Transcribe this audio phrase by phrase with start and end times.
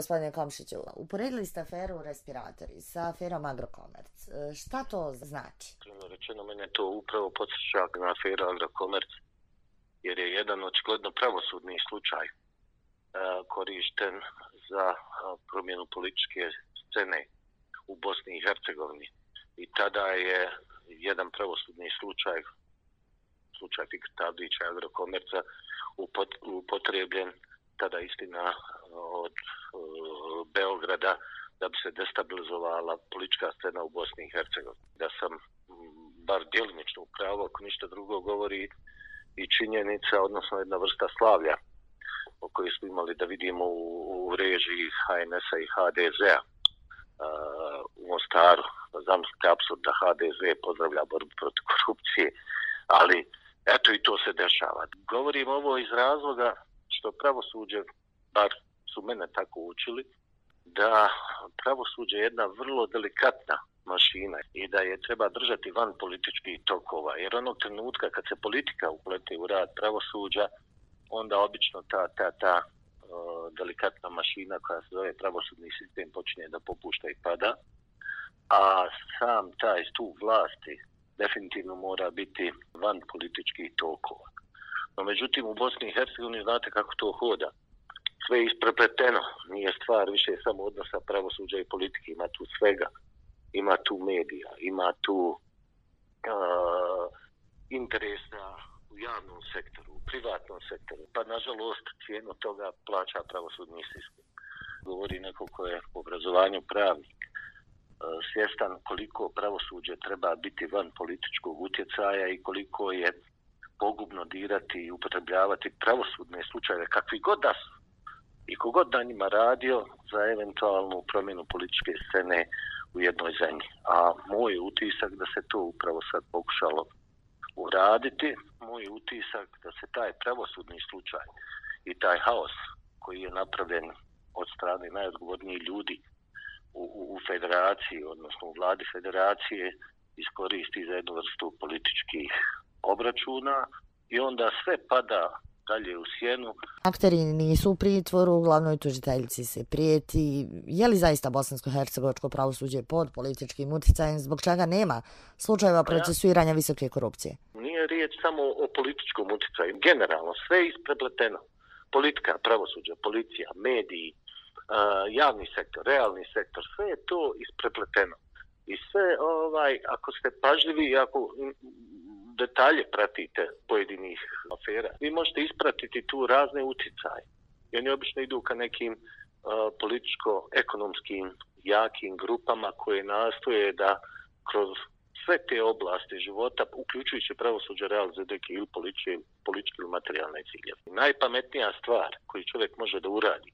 [0.00, 4.16] Gospodine Komšiću, uporedili ste aferu respiratori sa aferom Agrokomerc.
[4.28, 4.30] E,
[4.60, 5.68] šta to znači?
[6.14, 9.10] Rečeno, mene to upravo podsjeća na aferu Agrokomerc,
[10.06, 12.32] jer je jedan očigledno pravosudni slučaj e,
[13.54, 14.14] korišten
[14.70, 14.96] za e,
[15.50, 16.42] promjenu političke
[16.80, 17.20] scene
[17.90, 19.08] u Bosni i Hercegovini.
[19.62, 20.40] I tada je
[21.08, 22.38] jedan pravosudni slučaj,
[23.58, 25.38] slučaj Fikr Tavdića Agrokomerca,
[26.60, 27.30] upotrebljen
[27.80, 28.44] tada istina
[29.24, 29.34] od
[30.54, 31.12] Beograda
[31.60, 34.86] da bi se destabilizovala politička scena u Bosni i Hercegovini.
[35.02, 38.62] Da sam mm, bar djelimično upravo, ako ništa drugo govori
[39.42, 41.54] i činjenica, odnosno jedna vrsta slavlja
[42.44, 43.86] o kojoj smo imali da vidimo u,
[44.28, 46.38] u režiji HNS-a i HDZ-a
[48.00, 48.64] u Mostaru.
[48.92, 52.26] Pa zamislite apsurd da HDZ pozdravlja borbu protiv korupcije,
[52.98, 53.18] ali
[53.74, 54.82] eto i to se dešava.
[55.14, 56.50] Govorim ovo iz razloga
[56.94, 57.80] što pravosuđe,
[58.36, 58.50] bar
[58.92, 60.02] su mene tako učili,
[60.64, 61.08] da
[61.62, 67.16] pravosuđe je jedna vrlo delikatna mašina i da je treba držati van političkih tokova.
[67.16, 70.46] Jer onog trenutka kad se politika uplete u rad pravosuđa,
[71.10, 76.60] onda obično ta, ta, ta uh, delikatna mašina koja se zove pravosudni sistem počinje da
[76.60, 77.50] popušta i pada.
[78.60, 78.62] A
[79.18, 80.74] sam taj stup vlasti
[81.18, 84.28] definitivno mora biti van političkih tokova.
[84.96, 87.50] No, međutim, u Bosni i Hercegovini znate kako to hoda.
[88.24, 89.22] Sve je isprepleteno.
[89.54, 92.08] Nije stvar više samo odnosa pravosuđa i politike.
[92.12, 92.88] Ima tu svega.
[93.52, 94.50] Ima tu medija.
[94.70, 95.18] Ima tu
[96.30, 97.04] uh,
[97.70, 98.44] interesa
[98.92, 101.02] u javnom sektoru, u privatnom sektoru.
[101.14, 104.24] Pa, nažalost, cijenu toga plaća pravosudni sistem.
[104.88, 107.28] Govori neko ko je u obrazovanju pravnik e,
[108.30, 113.08] svjestan koliko pravosuđe treba biti van političkog utjecaja i koliko je
[113.78, 117.81] pogubno dirati i upotrebljavati pravosudne slučajeve kakvi god da su
[118.46, 122.46] i kogod na njima radio za eventualnu promjenu političke scene
[122.94, 123.68] u jednoj zemlji.
[123.94, 126.82] A moj utisak da se to upravo sad pokušalo
[127.56, 131.26] uraditi, moj utisak da se taj pravosudni slučaj
[131.84, 132.54] i taj haos
[132.98, 133.86] koji je napravljen
[134.34, 135.96] od strane najodgovornijih ljudi
[136.74, 139.64] u, u, u federaciji, odnosno u vladi federacije,
[140.16, 142.30] iskoristi za jednu vrstu političkih
[142.82, 143.66] obračuna
[144.08, 145.22] i onda sve pada
[145.68, 146.54] dalje u sjenu.
[146.82, 150.46] Akteri nisu u pritvoru, glavnoj tužiteljici se prijeti.
[150.66, 155.02] Je li zaista bosansko-hercegovačko pravosuđe pod političkim utjecajem, zbog čega nema
[155.36, 157.36] slučajeva pa procesuiranja visoke korupcije?
[157.54, 159.78] Nije riječ samo o političkom utjecaju.
[159.88, 161.38] Generalno, sve je isprebleteno.
[161.92, 164.08] Politika, pravosuđe, policija, mediji,
[165.10, 168.16] javni sektor, realni sektor, sve je to isprepleteno.
[168.66, 171.18] I sve, ovaj, ako ste pažljivi, ako
[172.38, 174.20] detalje pratite pojedinih
[174.56, 177.24] afera, vi možete ispratiti tu razne uticaje.
[177.72, 178.98] I oni obično idu ka nekim uh,
[179.80, 181.30] političko-ekonomskim
[181.64, 184.00] jakim grupama koje nastoje da
[184.50, 184.68] kroz
[185.24, 190.72] sve te oblasti života, uključujući pravosuđe realizuju neke ili političke, političke ili materijalne cilje.
[191.00, 193.50] Najpametnija stvar koju čovjek može da uradi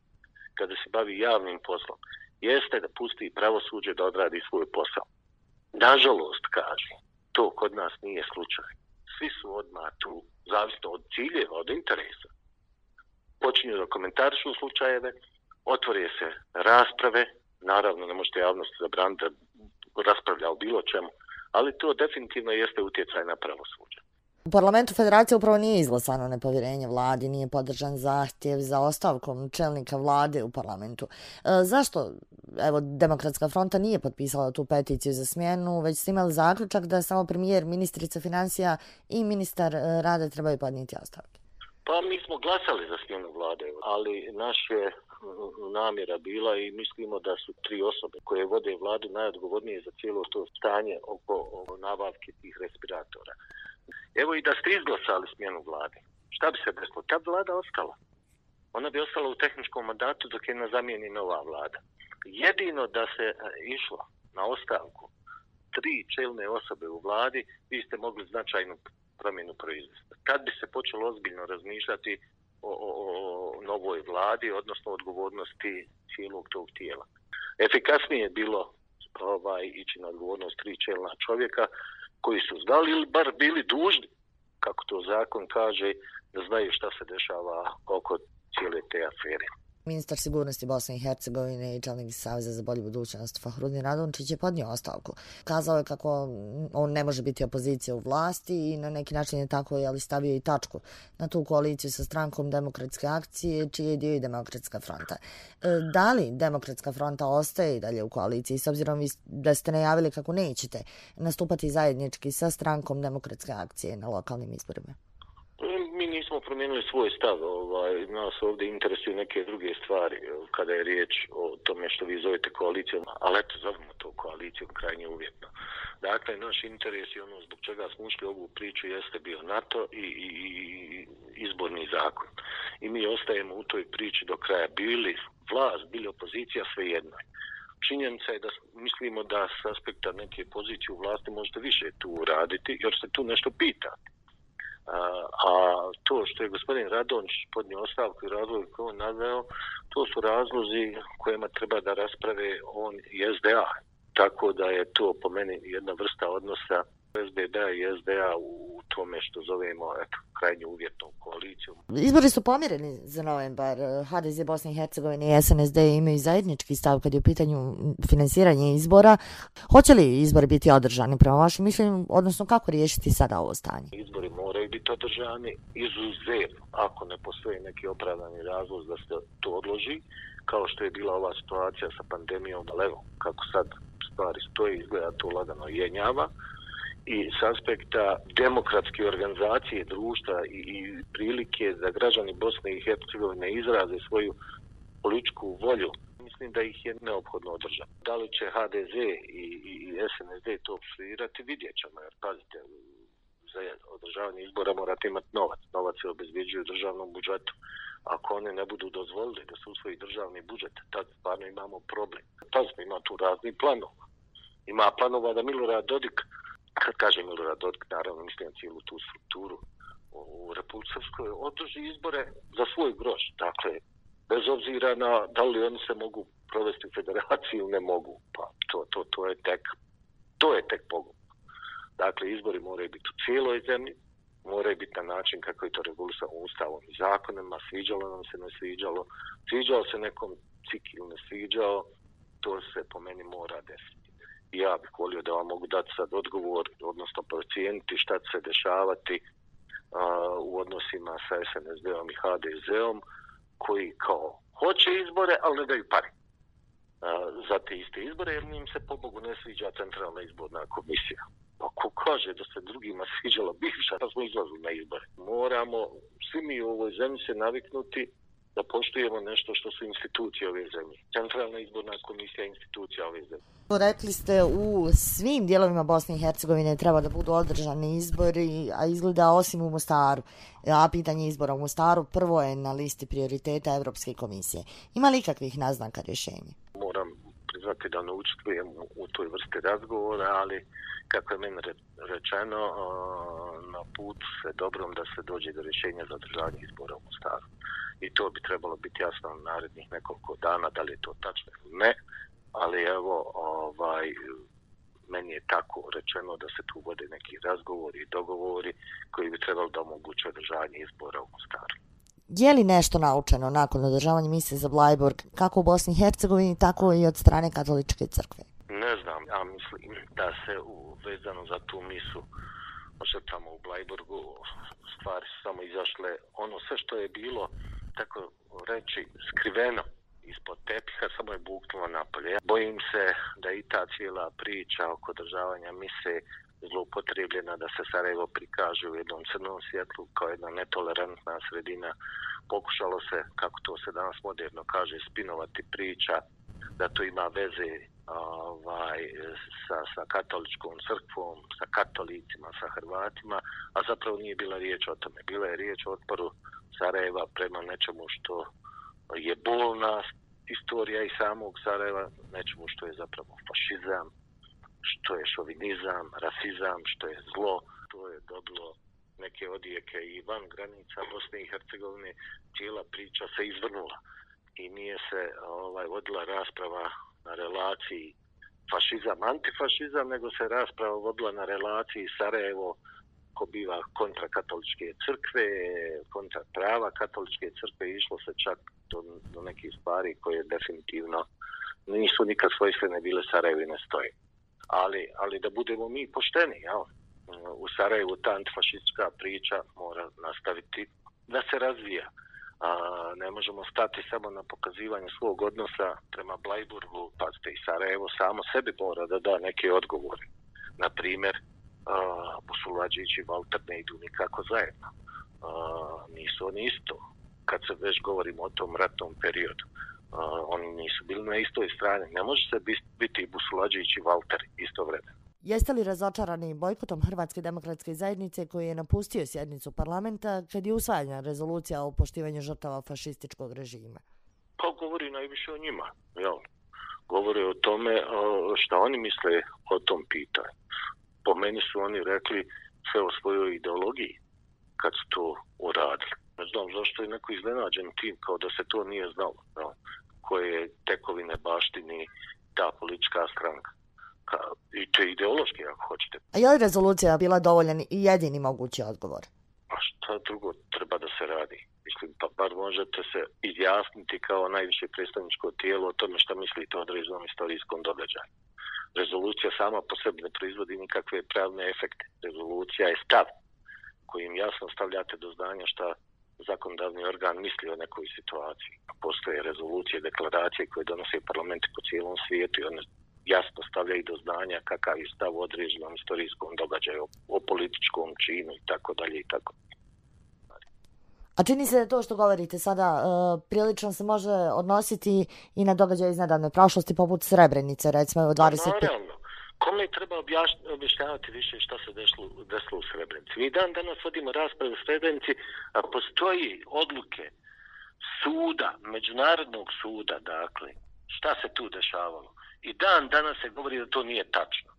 [0.58, 1.98] kada se bavi javnim poslom
[2.40, 5.06] jeste da pusti pravosuđe da odradi svoj posao.
[5.72, 6.92] Nažalost, kaže,
[7.38, 8.70] to kod nas nije slučaj.
[9.14, 10.14] Svi su odmah tu,
[10.52, 12.28] zavisno od ciljeva, od interesa.
[13.44, 15.10] Počinju da komentarišu slučajeve,
[15.74, 16.28] otvore se
[16.68, 17.22] rasprave,
[17.72, 21.10] naravno ne možete javnost zabraniti da raspravlja o bilo čemu,
[21.56, 24.00] ali to definitivno jeste utjecaj na pravosuđe.
[24.48, 30.42] U parlamentu federacije upravo nije izglasano nepovjerenje vladi, nije podržan zahtjev za ostavkom čelnika vlade
[30.42, 31.04] u parlamentu.
[31.10, 31.98] E, zašto
[32.68, 37.26] evo, Demokratska fronta nije potpisala tu peticiju za smjenu, već ste imali zaključak da samo
[37.26, 38.76] premijer, ministrica financija
[39.08, 41.38] i ministar e, rada rade trebaju podnijeti ostavke?
[41.88, 47.16] Pa mi smo glasali za smjenu vlade, ali naš je mm, namjera bila i mislimo
[47.26, 52.30] da su tri osobe koje vode vladu najodgovornije za cijelo to stanje oko, oko nabavke
[52.40, 53.34] tih respiratora.
[54.14, 55.98] Evo i da ste izglasali smjenu vlade.
[56.30, 57.02] Šta bi se desilo?
[57.10, 57.94] Ta vlada ostala.
[58.72, 61.78] Ona bi ostala u tehničkom mandatu dok je na zamijeni nova vlada.
[62.24, 63.34] Jedino da se e,
[63.76, 64.00] išlo
[64.34, 65.04] na ostavku
[65.76, 67.40] tri čelne osobe u vladi,
[67.70, 68.76] vi ste mogli značajnu
[69.18, 70.14] promjenu proizvesti.
[70.28, 72.12] Kad bi se počelo ozbiljno razmišljati
[72.62, 72.90] o, o,
[73.58, 77.04] o novoj vladi, odnosno odgovornosti cijelog tog tijela.
[77.66, 78.74] Efikasnije je bilo
[79.20, 81.66] ovaj, ići na odgovornost tri čelna čovjeka,
[82.20, 84.08] koji su znali ili bar bili dužni,
[84.60, 85.92] kako to zakon kaže,
[86.32, 88.18] da znaju šta se dešava oko
[88.54, 89.46] cijele te afere.
[89.88, 94.68] Ministar sigurnosti Bosne i Hercegovine i čelnik Saveza za bolju budućnost Fahrudin Radončić je podnio
[94.68, 95.12] ostavku.
[95.44, 96.28] Kazao je kako
[96.72, 100.00] on ne može biti opozicija u vlasti i na neki način je tako je ali
[100.00, 100.80] stavio i tačku
[101.18, 105.16] na tu koaliciju sa strankom demokratske akcije čiji je dio i demokratska fronta.
[105.62, 110.10] E, da li demokratska fronta ostaje i dalje u koaliciji s obzirom da ste najavili
[110.10, 110.82] kako nećete
[111.16, 115.07] nastupati zajednički sa strankom demokratske akcije na lokalnim izborima?
[116.48, 120.16] Promijenili svoj stav, ovaj, nas ovdje interesuju neke druge stvari
[120.50, 125.08] kada je riječ o tome što vi zovete koalicijom, ali eto zovemo to koalicijom krajnje
[125.08, 125.48] uvjetno.
[126.00, 130.06] Dakle, naš interes i ono zbog čega smo ušli ovu priču jeste bio NATO i,
[130.26, 131.06] i, i
[131.46, 132.28] izborni zakon.
[132.80, 135.16] I mi ostajemo u toj priči do kraja bili
[135.50, 137.16] vlast, bili opozicija, sve jedno.
[137.88, 142.78] Činjenica je da mislimo da s aspekta neke pozicije u vlasti možete više tu uraditi,
[142.80, 143.94] jer se tu nešto pita.
[145.46, 145.52] A
[146.02, 149.44] to što je gospodin Radonč podnio ostavku i razlog koji on naveo,
[149.88, 153.64] to su razlozi kojima treba da rasprave on i SDA.
[154.14, 156.78] Tako da je to po meni jedna vrsta odnosa
[157.28, 161.76] SBD i SDA u tome što zovemo eto, krajnje uvjetnom koalicijom.
[162.08, 163.76] Izbori su pomireni za novembar.
[164.10, 167.58] HDZ Bosne i Hercegovine i SNSD imaju zajednički stav kad je u pitanju
[168.10, 169.16] finansiranje izbora.
[169.72, 173.88] Hoće li izbori biti održani prema vašem mišljenju, odnosno kako riješiti sada ovo stanje?
[173.92, 180.00] Izbori moraju biti održani izuzet ako ne postoji neki opravdani razlog da se to odloži,
[180.44, 183.66] kao što je bila ova situacija sa pandemijom, ali evo, kako sad
[184.12, 186.28] stvari stoji, izgleda to lagano jenjava
[187.14, 188.04] i s aspekta
[188.44, 190.78] demokratske organizacije društva i, i
[191.14, 194.32] prilike da građani Bosne i Hercegovine izraze svoju
[195.02, 195.90] političku volju,
[196.26, 197.90] mislim da ih je neophodno održati.
[198.08, 198.94] Da li će HDZ
[199.44, 202.58] i, i, i SNSD to obsvirati, vidjet ćemo, jer pazite,
[203.52, 203.60] za
[203.96, 205.60] održavanje izbora morate imati novac.
[205.72, 207.52] Novac se obezbjeđuje u državnom budžetu.
[208.04, 212.22] Ako one ne budu dozvolili da se usvoji državni budžet, tad stvarno imamo problem.
[212.52, 214.04] Pazite, ima tu razni planova.
[214.66, 216.18] Ima planova da Milorad Dodik
[216.84, 219.58] kad kažem Milorad Dodik, naravno mislim cijelu tu strukturu
[220.12, 222.22] u Republike Srpskoj, održi izbore
[222.58, 223.22] za svoj groš.
[223.46, 223.72] Dakle,
[224.30, 226.20] bez obzira na da li oni se mogu
[226.50, 228.14] provesti u federaciju, ne mogu.
[228.34, 229.62] Pa to, to, to je tek,
[230.38, 231.16] to je tek pogod.
[232.02, 233.94] Dakle, izbori moraju biti u cijeloj zemlji,
[234.44, 238.50] moraju biti na način kako je to regulisano ustavom i zakonima, sviđalo nam se, ne
[238.58, 239.02] sviđalo,
[239.48, 240.30] sviđalo se nekom
[240.68, 241.76] cik ili ne sviđao,
[242.42, 244.07] to se po meni mora desiti
[244.52, 249.20] ja bih volio da vam mogu dati sad odgovor, odnosno procijeniti šta će se dešavati
[249.92, 250.02] a,
[250.40, 253.02] u odnosima sa SNSD-om i HDZ-om,
[253.58, 256.10] koji kao hoće izbore, ali ne daju pare
[257.00, 257.08] a,
[257.48, 261.22] za te iste izbore, jer njim se pobogu ne sviđa centralna izborna komisija.
[261.58, 265.06] Pa ko kaže da se drugima sviđalo bivša, da smo izlazili na izbore.
[265.16, 265.78] Moramo
[266.30, 268.02] svi mi u ovoj zemlji se naviknuti
[268.56, 270.98] da poštujemo nešto što su institucije ove zemlje.
[271.16, 273.46] Centralna izborna komisija je institucija ove zemlje.
[273.86, 279.32] Rekli ste u svim dijelovima Bosne i Hercegovine treba da budu održani izbori, a izgleda
[279.32, 280.22] osim u Mostaru.
[280.66, 284.64] A pitanje izbora u Mostaru prvo je na listi prioriteta Evropske komisije.
[284.94, 286.52] Ima li ikakvih naznaka rješenja?
[286.74, 287.27] Moram
[287.58, 288.68] priznati da ne učestvujem
[289.02, 290.66] u toj vrsti razgovora, ali
[291.08, 291.56] kako je meni
[292.12, 292.60] rečeno,
[293.74, 297.46] na put se dobrom da se dođe do rješenja za održavanje izbora u Mostaru
[298.00, 301.76] i to bi trebalo biti jasno narednih nekoliko dana, da li je to tačno ili
[301.82, 301.92] ne,
[302.52, 304.06] ali evo, ovaj,
[305.08, 308.72] meni je tako rečeno da se tu vode neki razgovori i dogovori
[309.10, 311.74] koji bi trebalo da omoguće održavanje izbora u Mostaru.
[312.28, 316.92] Je li nešto naučeno nakon održavanja mise za Blajborg, kako u Bosni i Hercegovini, tako
[316.92, 318.44] i od strane katoličke crkve?
[318.68, 320.54] Ne znam, ja mislim da se
[321.06, 322.20] vezano za tu misu
[323.00, 324.20] ošetamo u Blajburgu
[324.94, 326.10] stvari su samo izašle,
[326.44, 327.48] ono sve što je bilo
[327.98, 328.20] tako
[328.68, 329.82] reći, skriveno
[330.32, 332.32] ispod tepiha, samo je buknulo napolje.
[332.52, 333.04] Bojim se
[333.42, 336.14] da i ta cijela priča oko državanja mise
[336.70, 341.90] zloupotrebljena da se Sarajevo prikaže u jednom crnom svjetlu kao jedna netolerantna sredina.
[342.52, 346.16] Pokušalo se, kako to se danas moderno kaže, spinovati priča
[346.78, 347.70] da to ima veze
[348.06, 349.00] ovaj,
[349.66, 353.38] sa, sa katoličkom crkvom, sa katolicima, sa Hrvatima,
[353.76, 355.20] a zapravo nije bila riječ o tome.
[355.26, 356.30] Bila je riječ o otporu
[356.78, 358.34] Sarajeva prema nečemu što
[359.26, 360.02] je bolna
[360.56, 362.04] istorija i samog Sarajeva,
[362.36, 364.06] nečemu što je zapravo fašizam,
[364.82, 367.60] što je šovinizam, rasizam, što je zlo.
[367.90, 368.74] To je dobilo
[369.18, 372.12] neke odijeke i van granica Bosne i Hercegovine.
[372.56, 373.98] Cijela priča se izvrnula
[374.56, 376.90] i nije se ovaj vodila rasprava
[377.24, 378.14] na relaciji
[378.70, 382.68] fašizam, antifašizam, nego se rasprava vodila na relaciji Sarajevo,
[383.36, 385.46] ko biva kontra katoličke crkve,
[386.14, 388.58] kontra prava katoličke crkve, išlo se čak
[388.90, 388.98] do,
[389.34, 391.20] do nekih stvari koje definitivno
[391.86, 394.10] nisu nikad svojstvene bile Sarajevo i ne stoje.
[394.68, 396.82] Ali, ali da budemo mi pošteni, jel?
[397.64, 400.86] u Sarajevu ta antifašistička priča mora nastaviti
[401.26, 402.06] da se razvija.
[402.60, 402.68] A,
[403.16, 408.40] ne možemo stati samo na pokazivanje svog odnosa prema Blajburgu, pa ste i Sarajevo samo
[408.52, 410.24] sebi mora da da neke odgovore.
[410.82, 411.36] Na primjer,
[412.46, 414.88] Busulađić i Valter ne idu nikako zajedno.
[415.42, 415.50] A,
[416.16, 416.94] nisu oni isto.
[417.44, 419.64] Kad se već govorimo o tom ratnom periodu,
[420.12, 422.06] a, oni nisu bili na istoj strani.
[422.10, 422.58] Ne može se
[422.98, 425.18] biti Busulađić i Valter isto vremena.
[425.42, 431.20] Jeste li razočarani bojkotom Hrvatske demokratske zajednice koji je napustio sjednicu parlamenta kad je usvajanja
[431.20, 434.00] rezolucija o poštivanju žrtava fašističkog režima?
[434.56, 435.86] Pa govori najviše o njima.
[436.16, 436.38] Jel?
[437.08, 438.02] Govori o tome
[438.56, 439.32] šta oni misle
[439.70, 440.54] o tom pitanju.
[441.24, 442.48] Po meni su oni rekli
[442.92, 444.18] sve o svojoj ideologiji
[444.76, 446.27] kad su to uradili.
[446.38, 449.40] Ne znam zašto je neko iznenađen tim kao da se to nije znalo.
[449.58, 449.70] Jel?
[450.28, 452.00] Koje tekovine baštini
[452.56, 453.70] ta politička stranka
[454.80, 456.16] i to je ideološki, ako hoćete.
[456.34, 459.22] A je li rezolucija bila dovoljan i jedini mogući odgovor?
[459.74, 461.58] A šta drugo treba da se radi?
[461.86, 466.84] Mislim, pa bar možete se izjasniti kao najviše predstavničko tijelo o tome šta mislite o
[466.86, 468.32] određenom istorijskom događaju.
[469.00, 472.04] Rezolucija sama po sebi ne proizvodi nikakve pravne efekte.
[472.26, 473.26] Rezolucija je stav
[474.10, 475.86] kojim jasno stavljate do znanja šta
[476.50, 478.74] zakonodavni organ misli o nekoj situaciji.
[479.04, 482.82] Postoje rezolucije, deklaracije koje donose parlamenti po cijelom svijetu i one
[483.34, 487.04] jasno stavljaju do znanja kakav je stav u određenom istorijskom događaju,
[487.34, 489.52] o, političkom činu i tako dalje i tako.
[491.38, 495.74] A čini se da to što govorite sada uh, prilično se može odnositi i na
[495.74, 498.36] događaje iz nedavne prošlosti poput Srebrenice, recimo u 25.
[498.36, 499.17] Pa, naravno.
[499.58, 500.16] Kome treba
[500.72, 503.32] objašnjavati više šta se desilo, desilo u Srebrenici?
[503.36, 505.32] Mi dan danas vodimo raspravu u Srebrenici,
[505.72, 507.30] a postoji odluke
[508.22, 510.70] suda, međunarodnog suda, dakle,
[511.06, 512.34] šta se tu dešavalo.
[512.62, 514.72] I dan danas se govori da to nije tačno.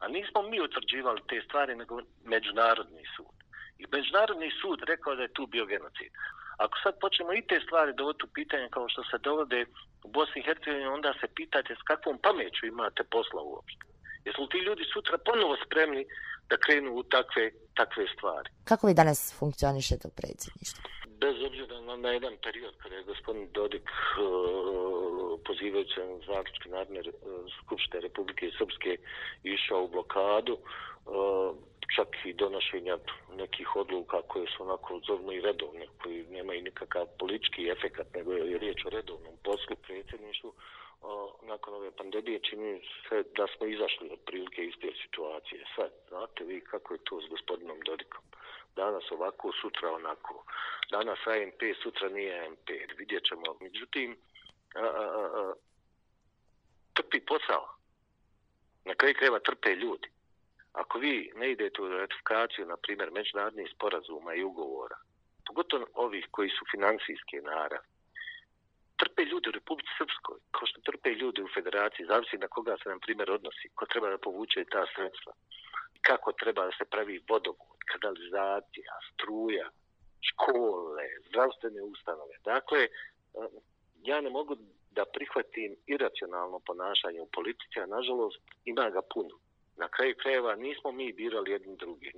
[0.00, 3.36] A nismo mi utvrđivali te stvari, nego Međunarodni sud.
[3.78, 6.12] I Međunarodni sud rekao da je tu bio genocid.
[6.58, 9.66] Ako sad počnemo i te stvari dovoditi u pitanje kao što se dovode
[10.04, 13.89] u Bosni i Hercegovini, onda se pitate s kakvom pameću imate posla uopšte.
[14.24, 16.02] Jesu li ti ljudi sutra ponovo spremni
[16.50, 18.48] da krenu u takve, takve stvari?
[18.64, 20.82] Kako vi danas funkcionišete u predsjedništvu?
[21.22, 26.68] Bez obzira na, na jedan period kada je gospodin Dodik uh, pozivajući se na zaključke
[26.68, 27.00] Narodne
[27.58, 28.96] skupšte Republike Srpske
[29.42, 30.60] išao u blokadu, e,
[31.96, 32.96] čak i donošenja
[33.42, 38.58] nekih odluka koje su onako zovno i redovne, koji nemaju nikakav politički efekt, nego je
[38.58, 40.54] riječ o redovnom poslu predsjedništvu,
[41.50, 45.64] nakon ove pandemije čini se da smo izašli od prilike iz te situacije.
[45.76, 48.24] Sad, znate vi kako je to s gospodinom Dodikom?
[48.76, 50.44] Danas ovako, sutra onako.
[50.90, 52.68] Danas AMP, sutra nije AMP.
[52.98, 53.56] Vidjet ćemo.
[53.60, 54.16] Međutim,
[54.74, 55.04] a, a,
[55.40, 55.54] a,
[56.94, 57.66] trpi posao.
[58.84, 60.08] Na kraju kreva trpe ljudi.
[60.72, 64.96] Ako vi ne idete u ratifikaciju, na primjer, međunarodnih sporazuma i ugovora,
[65.46, 67.82] pogotovo ovih koji su financijske narav,
[69.00, 72.88] trpe ljudi u Republici Srpskoj, kao što trpe ljudi u federaciji, zavisi na koga se,
[72.88, 75.32] nam primjer, odnosi, ko treba da povuče ta sredstva,
[76.08, 79.66] kako treba da se pravi vodovod, kanalizacija, struja,
[80.28, 82.34] škole, zdravstvene ustanove.
[82.52, 82.88] Dakle, e,
[84.10, 84.56] ja ne mogu
[84.90, 89.34] da prihvatim iracionalno ponašanje u politici, a nažalost ima ga puno.
[89.76, 92.12] Na kraju krajeva nismo mi birali jedni drugi.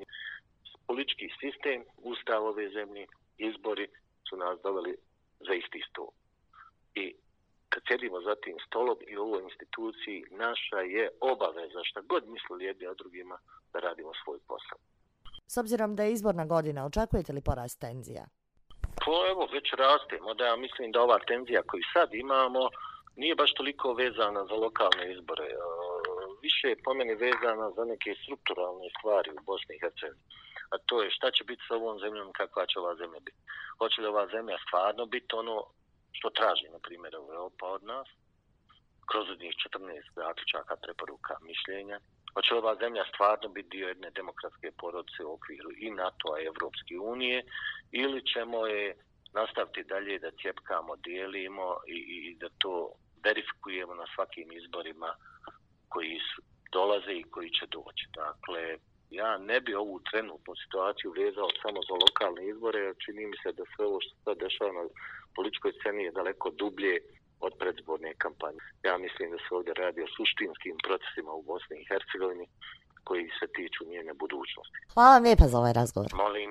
[0.86, 3.06] Politički sistem, ustav ove zemlje,
[3.38, 3.88] izbori
[4.28, 4.96] su nas doveli
[5.46, 6.10] za isti stol.
[6.94, 7.14] I
[7.68, 12.64] kad sjedimo za tim stolom i u ovoj instituciji, naša je obaveza šta god mislili
[12.64, 13.38] jedni od drugima
[13.72, 14.78] da radimo svoj posao.
[15.46, 18.24] S obzirom da je izborna godina, očekujete li porast tenzija?
[19.04, 22.68] Pa evo, već rastemo, da ja mislim da ova tenzija koju sad imamo
[23.16, 25.48] nije baš toliko vezana za lokalne izbore.
[26.42, 30.24] Više je po meni vezana za neke strukturalne stvari u Bosni i Hercegovini.
[30.72, 33.40] A to je šta će biti sa ovom zemljom, kakva će ova zemlja biti.
[33.78, 35.56] Hoće li ova zemlja stvarno biti ono
[36.12, 38.08] što traži, na primjer, Europa od nas,
[39.10, 41.98] kroz njih 14 zaključaka, preporuka, mišljenja,
[42.34, 46.94] Hoće ova zemlja stvarno biti dio jedne demokratske porodice u okviru i NATO-a i Evropske
[46.98, 47.42] unije
[47.92, 48.96] ili ćemo je
[49.32, 52.92] nastaviti dalje da cjepkamo, dijelimo i, i da to
[53.24, 55.10] verifikujemo na svakim izborima
[55.88, 56.42] koji su,
[56.72, 58.04] dolaze i koji će doći.
[58.14, 58.78] Dakle,
[59.10, 63.64] ja ne bi ovu trenutnu situaciju vezao samo za lokalne izbore, čini mi se da
[63.72, 64.84] sve ovo što se dešava na
[65.36, 66.94] političkoj sceni je daleko dublje
[67.46, 68.62] od predzborne kampanje.
[68.88, 72.46] Ja mislim da se ovdje radi o suštinskim procesima u Bosni i Hercegovini
[73.08, 74.78] koji se tiču njene budućnosti.
[74.94, 76.10] Hvala vam lijepa za ovaj razgovor.
[76.24, 76.50] Molim.